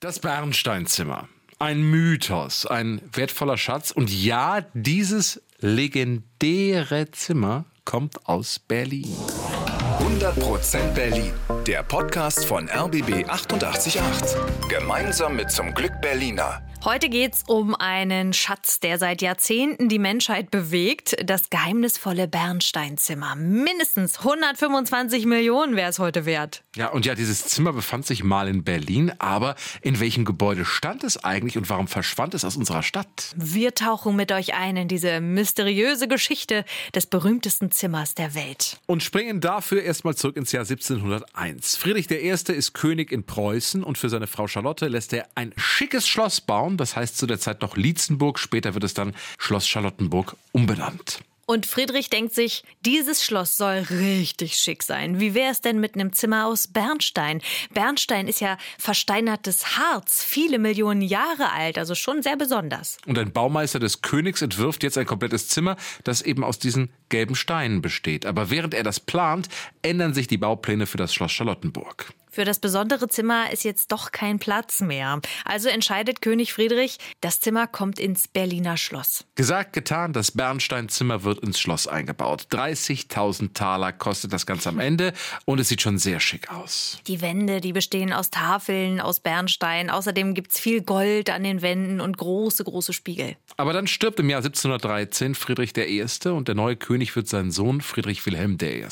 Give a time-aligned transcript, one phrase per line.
[0.00, 1.28] Das Bernsteinzimmer.
[1.58, 3.90] Ein Mythos, ein wertvoller Schatz.
[3.90, 9.14] Und ja, dieses legendäre Zimmer kommt aus Berlin.
[9.98, 11.34] 100% Berlin.
[11.66, 14.00] Der Podcast von RBB 888.
[14.70, 16.62] Gemeinsam mit zum Glück Berliner.
[16.82, 21.14] Heute geht's um einen Schatz, der seit Jahrzehnten die Menschheit bewegt.
[21.22, 23.34] Das geheimnisvolle Bernsteinzimmer.
[23.36, 26.64] Mindestens 125 Millionen wäre es heute wert.
[26.76, 31.04] Ja, und ja, dieses Zimmer befand sich mal in Berlin, aber in welchem Gebäude stand
[31.04, 33.34] es eigentlich und warum verschwand es aus unserer Stadt?
[33.36, 38.80] Wir tauchen mit euch ein in diese mysteriöse Geschichte des berühmtesten Zimmers der Welt.
[38.86, 41.76] Und springen dafür erstmal zurück ins Jahr 1701.
[41.76, 42.30] Friedrich I.
[42.30, 46.69] ist König in Preußen und für seine Frau Charlotte lässt er ein schickes Schloss bauen
[46.70, 46.76] Raum.
[46.76, 48.38] Das heißt zu der Zeit noch Lietzenburg.
[48.38, 51.20] Später wird es dann Schloss Charlottenburg umbenannt.
[51.46, 55.18] Und Friedrich denkt sich, dieses Schloss soll richtig schick sein.
[55.18, 57.42] Wie wäre es denn mit einem Zimmer aus Bernstein?
[57.74, 62.98] Bernstein ist ja versteinertes Harz, viele Millionen Jahre alt, also schon sehr besonders.
[63.04, 67.34] Und ein Baumeister des Königs entwirft jetzt ein komplettes Zimmer, das eben aus diesen gelben
[67.34, 68.26] Steinen besteht.
[68.26, 69.48] Aber während er das plant,
[69.82, 72.14] ändern sich die Baupläne für das Schloss Charlottenburg.
[72.30, 75.20] Für das besondere Zimmer ist jetzt doch kein Platz mehr.
[75.44, 79.24] Also entscheidet König Friedrich, das Zimmer kommt ins Berliner Schloss.
[79.34, 82.46] Gesagt, getan, das Bernsteinzimmer wird ins Schloss eingebaut.
[82.52, 85.12] 30.000 Taler kostet das Ganze am Ende
[85.44, 86.98] und es sieht schon sehr schick aus.
[87.08, 89.90] Die Wände, die bestehen aus Tafeln, aus Bernstein.
[89.90, 93.36] Außerdem gibt es viel Gold an den Wänden und große, große Spiegel.
[93.56, 96.04] Aber dann stirbt im Jahr 1713 Friedrich I.
[96.28, 98.86] und der neue König wird sein Sohn Friedrich Wilhelm I.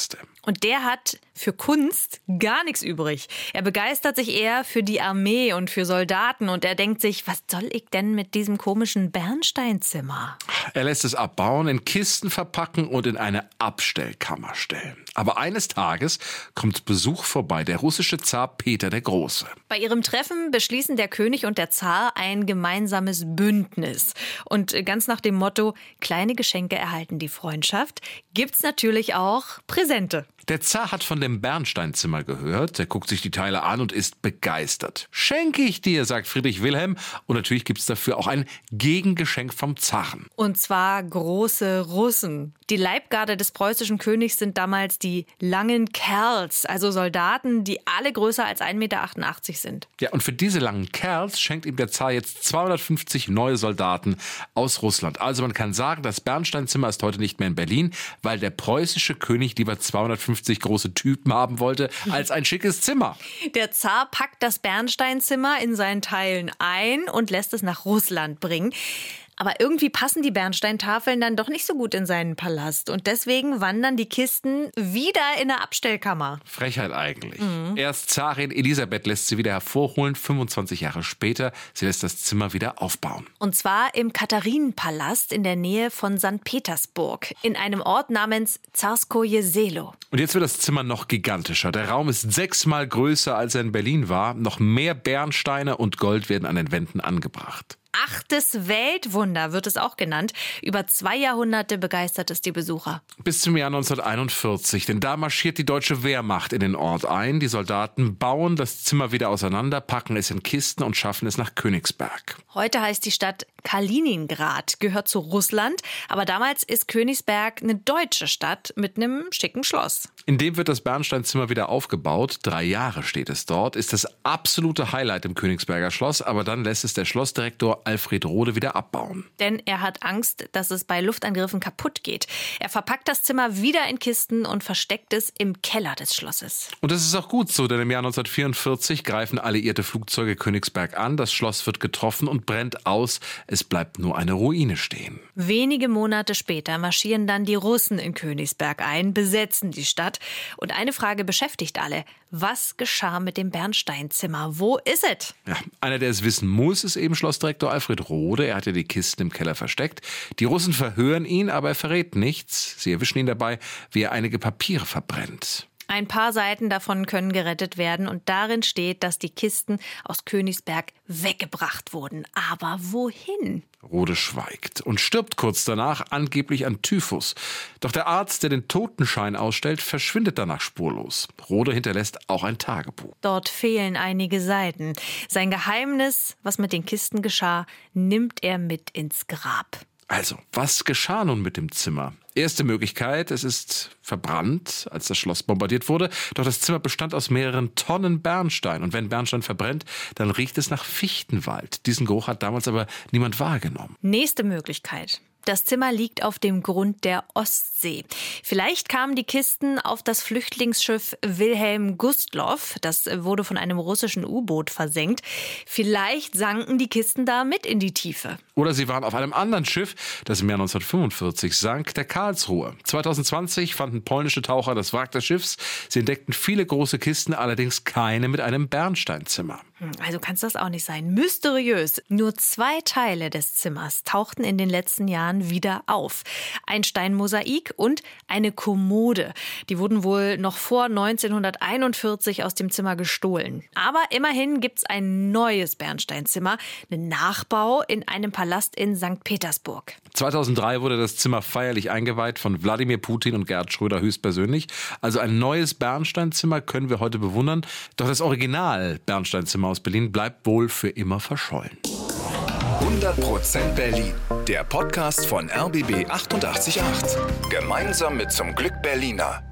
[0.48, 3.28] Und der hat für Kunst gar nichts übrig.
[3.52, 7.42] Er begeistert sich eher für die Armee und für Soldaten und er denkt sich, was
[7.50, 10.38] soll ich denn mit diesem komischen Bernsteinzimmer?
[10.72, 14.96] Er lässt es abbauen, in Kisten verpacken und in eine Abstellkammer stellen.
[15.14, 16.18] Aber eines Tages
[16.54, 19.46] kommt Besuch vorbei, der russische Zar Peter der Große.
[19.68, 24.14] Bei ihrem Treffen beschließen der König und der Zar ein gemeinsames Bündnis.
[24.46, 28.00] Und ganz nach dem Motto, kleine Geschenke erhalten die Freundschaft,
[28.32, 30.26] gibt's natürlich auch Präsente.
[30.46, 32.78] Der Zar hat von dem Bernsteinzimmer gehört.
[32.78, 35.08] Er guckt sich die Teile an und ist begeistert.
[35.10, 36.96] Schenke ich dir, sagt Friedrich Wilhelm.
[37.26, 40.26] Und natürlich gibt es dafür auch ein Gegengeschenk vom Zaren.
[40.36, 42.54] Und zwar große Russen.
[42.70, 48.44] Die Leibgarde des preußischen Königs sind damals die langen Kerls, also Soldaten, die alle größer
[48.44, 49.08] als 1,88 Meter
[49.52, 49.88] sind.
[50.00, 54.16] Ja, und für diese langen Kerls schenkt ihm der Zar jetzt 250 neue Soldaten
[54.54, 55.20] aus Russland.
[55.20, 59.14] Also man kann sagen, das Bernsteinzimmer ist heute nicht mehr in Berlin, weil der preußische
[59.14, 63.16] König lieber 250 50 große Typen haben wollte, als ein schickes Zimmer.
[63.54, 68.74] Der Zar packt das Bernsteinzimmer in seinen Teilen ein und lässt es nach Russland bringen.
[69.38, 72.90] Aber irgendwie passen die Bernsteintafeln dann doch nicht so gut in seinen Palast.
[72.90, 76.40] Und deswegen wandern die Kisten wieder in eine Abstellkammer.
[76.44, 77.40] Frechheit eigentlich.
[77.40, 77.76] Mhm.
[77.76, 81.52] Erst Zarin Elisabeth lässt sie wieder hervorholen, 25 Jahre später.
[81.72, 83.26] Sie lässt das Zimmer wieder aufbauen.
[83.38, 86.42] Und zwar im Katharinenpalast in der Nähe von St.
[86.42, 89.94] Petersburg, in einem Ort namens Zarskoje Selo.
[90.10, 91.70] Und jetzt wird das Zimmer noch gigantischer.
[91.70, 94.34] Der Raum ist sechsmal größer, als er in Berlin war.
[94.34, 99.96] Noch mehr Bernsteine und Gold werden an den Wänden angebracht achtes Weltwunder wird es auch
[99.96, 100.32] genannt.
[100.62, 103.02] Über zwei Jahrhunderte begeistert es die Besucher.
[103.22, 107.40] Bis zum Jahr 1941, denn da marschiert die deutsche Wehrmacht in den Ort ein.
[107.40, 111.54] Die Soldaten bauen das Zimmer wieder auseinander, packen es in Kisten und schaffen es nach
[111.54, 112.36] Königsberg.
[112.54, 118.72] Heute heißt die Stadt Kaliningrad, gehört zu Russland, aber damals ist Königsberg eine deutsche Stadt
[118.76, 120.08] mit einem schicken Schloss.
[120.26, 122.38] In dem wird das Bernsteinzimmer wieder aufgebaut.
[122.42, 126.84] Drei Jahre steht es dort, ist das absolute Highlight im Königsberger Schloss, aber dann lässt
[126.84, 129.24] es der Schlossdirektor Alfred Rode wieder abbauen.
[129.40, 132.26] Denn er hat Angst, dass es bei Luftangriffen kaputt geht.
[132.60, 136.70] Er verpackt das Zimmer wieder in Kisten und versteckt es im Keller des Schlosses.
[136.80, 141.16] Und das ist auch gut so, denn im Jahr 1944 greifen alliierte Flugzeuge Königsberg an,
[141.16, 143.20] das Schloss wird getroffen und brennt aus.
[143.50, 145.20] Es bleibt nur eine Ruine stehen.
[145.34, 150.20] Wenige Monate später marschieren dann die Russen in Königsberg ein, besetzen die Stadt.
[150.58, 152.04] Und eine Frage beschäftigt alle.
[152.30, 154.58] Was geschah mit dem Bernsteinzimmer?
[154.58, 155.34] Wo ist es?
[155.46, 158.46] Ja, einer, der es wissen muss, ist eben Schlossdirektor Alfred Rode.
[158.46, 160.02] Er hatte die Kisten im Keller versteckt.
[160.40, 162.74] Die Russen verhören ihn, aber er verrät nichts.
[162.82, 163.58] Sie erwischen ihn dabei,
[163.90, 165.66] wie er einige Papiere verbrennt.
[165.88, 170.92] Ein paar Seiten davon können gerettet werden und darin steht, dass die Kisten aus Königsberg
[171.06, 172.24] weggebracht wurden.
[172.50, 173.62] Aber wohin?
[173.82, 177.34] Rode schweigt und stirbt kurz danach angeblich an Typhus.
[177.80, 181.26] Doch der Arzt, der den Totenschein ausstellt, verschwindet danach spurlos.
[181.48, 183.14] Rode hinterlässt auch ein Tagebuch.
[183.22, 184.92] Dort fehlen einige Seiten.
[185.28, 187.64] Sein Geheimnis, was mit den Kisten geschah,
[187.94, 189.78] nimmt er mit ins Grab.
[190.08, 192.14] Also, was geschah nun mit dem Zimmer?
[192.34, 196.08] Erste Möglichkeit, es ist verbrannt, als das Schloss bombardiert wurde.
[196.34, 198.82] Doch das Zimmer bestand aus mehreren Tonnen Bernstein.
[198.82, 199.84] Und wenn Bernstein verbrennt,
[200.14, 201.84] dann riecht es nach Fichtenwald.
[201.84, 203.96] Diesen Geruch hat damals aber niemand wahrgenommen.
[204.00, 205.20] Nächste Möglichkeit.
[205.44, 208.04] Das Zimmer liegt auf dem Grund der Ostsee.
[208.42, 212.76] Vielleicht kamen die Kisten auf das Flüchtlingsschiff Wilhelm Gustloff.
[212.82, 215.22] Das wurde von einem russischen U-Boot versenkt.
[215.66, 218.38] Vielleicht sanken die Kisten da mit in die Tiefe.
[218.54, 219.94] Oder sie waren auf einem anderen Schiff,
[220.24, 222.74] das im Jahr 1945 sank, der Karlsruhe.
[222.84, 225.56] 2020 fanden polnische Taucher das Wrack des Schiffs.
[225.88, 229.60] Sie entdeckten viele große Kisten, allerdings keine mit einem Bernsteinzimmer.
[229.78, 231.14] Hm, also kann es das auch nicht sein.
[231.14, 232.02] Mysteriös.
[232.08, 236.24] Nur zwei Teile des Zimmers tauchten in den letzten Jahren wieder auf.
[236.66, 239.32] Ein Steinmosaik und eine Kommode.
[239.68, 243.62] Die wurden wohl noch vor 1941 aus dem Zimmer gestohlen.
[243.74, 246.58] Aber immerhin gibt es ein neues Bernsteinzimmer,
[246.90, 249.22] einen Nachbau in einem Palast in St.
[249.22, 249.94] Petersburg.
[250.14, 254.66] 2003 wurde das Zimmer feierlich eingeweiht von Wladimir Putin und Gerhard Schröder höchstpersönlich.
[255.00, 257.62] Also ein neues Bernsteinzimmer können wir heute bewundern.
[257.96, 261.78] Doch das Original Bernsteinzimmer aus Berlin bleibt wohl für immer verschollen.
[262.80, 264.14] 100% Berlin.
[264.46, 266.82] Der Podcast von RBB 888.
[267.50, 269.47] Gemeinsam mit zum Glück Berliner.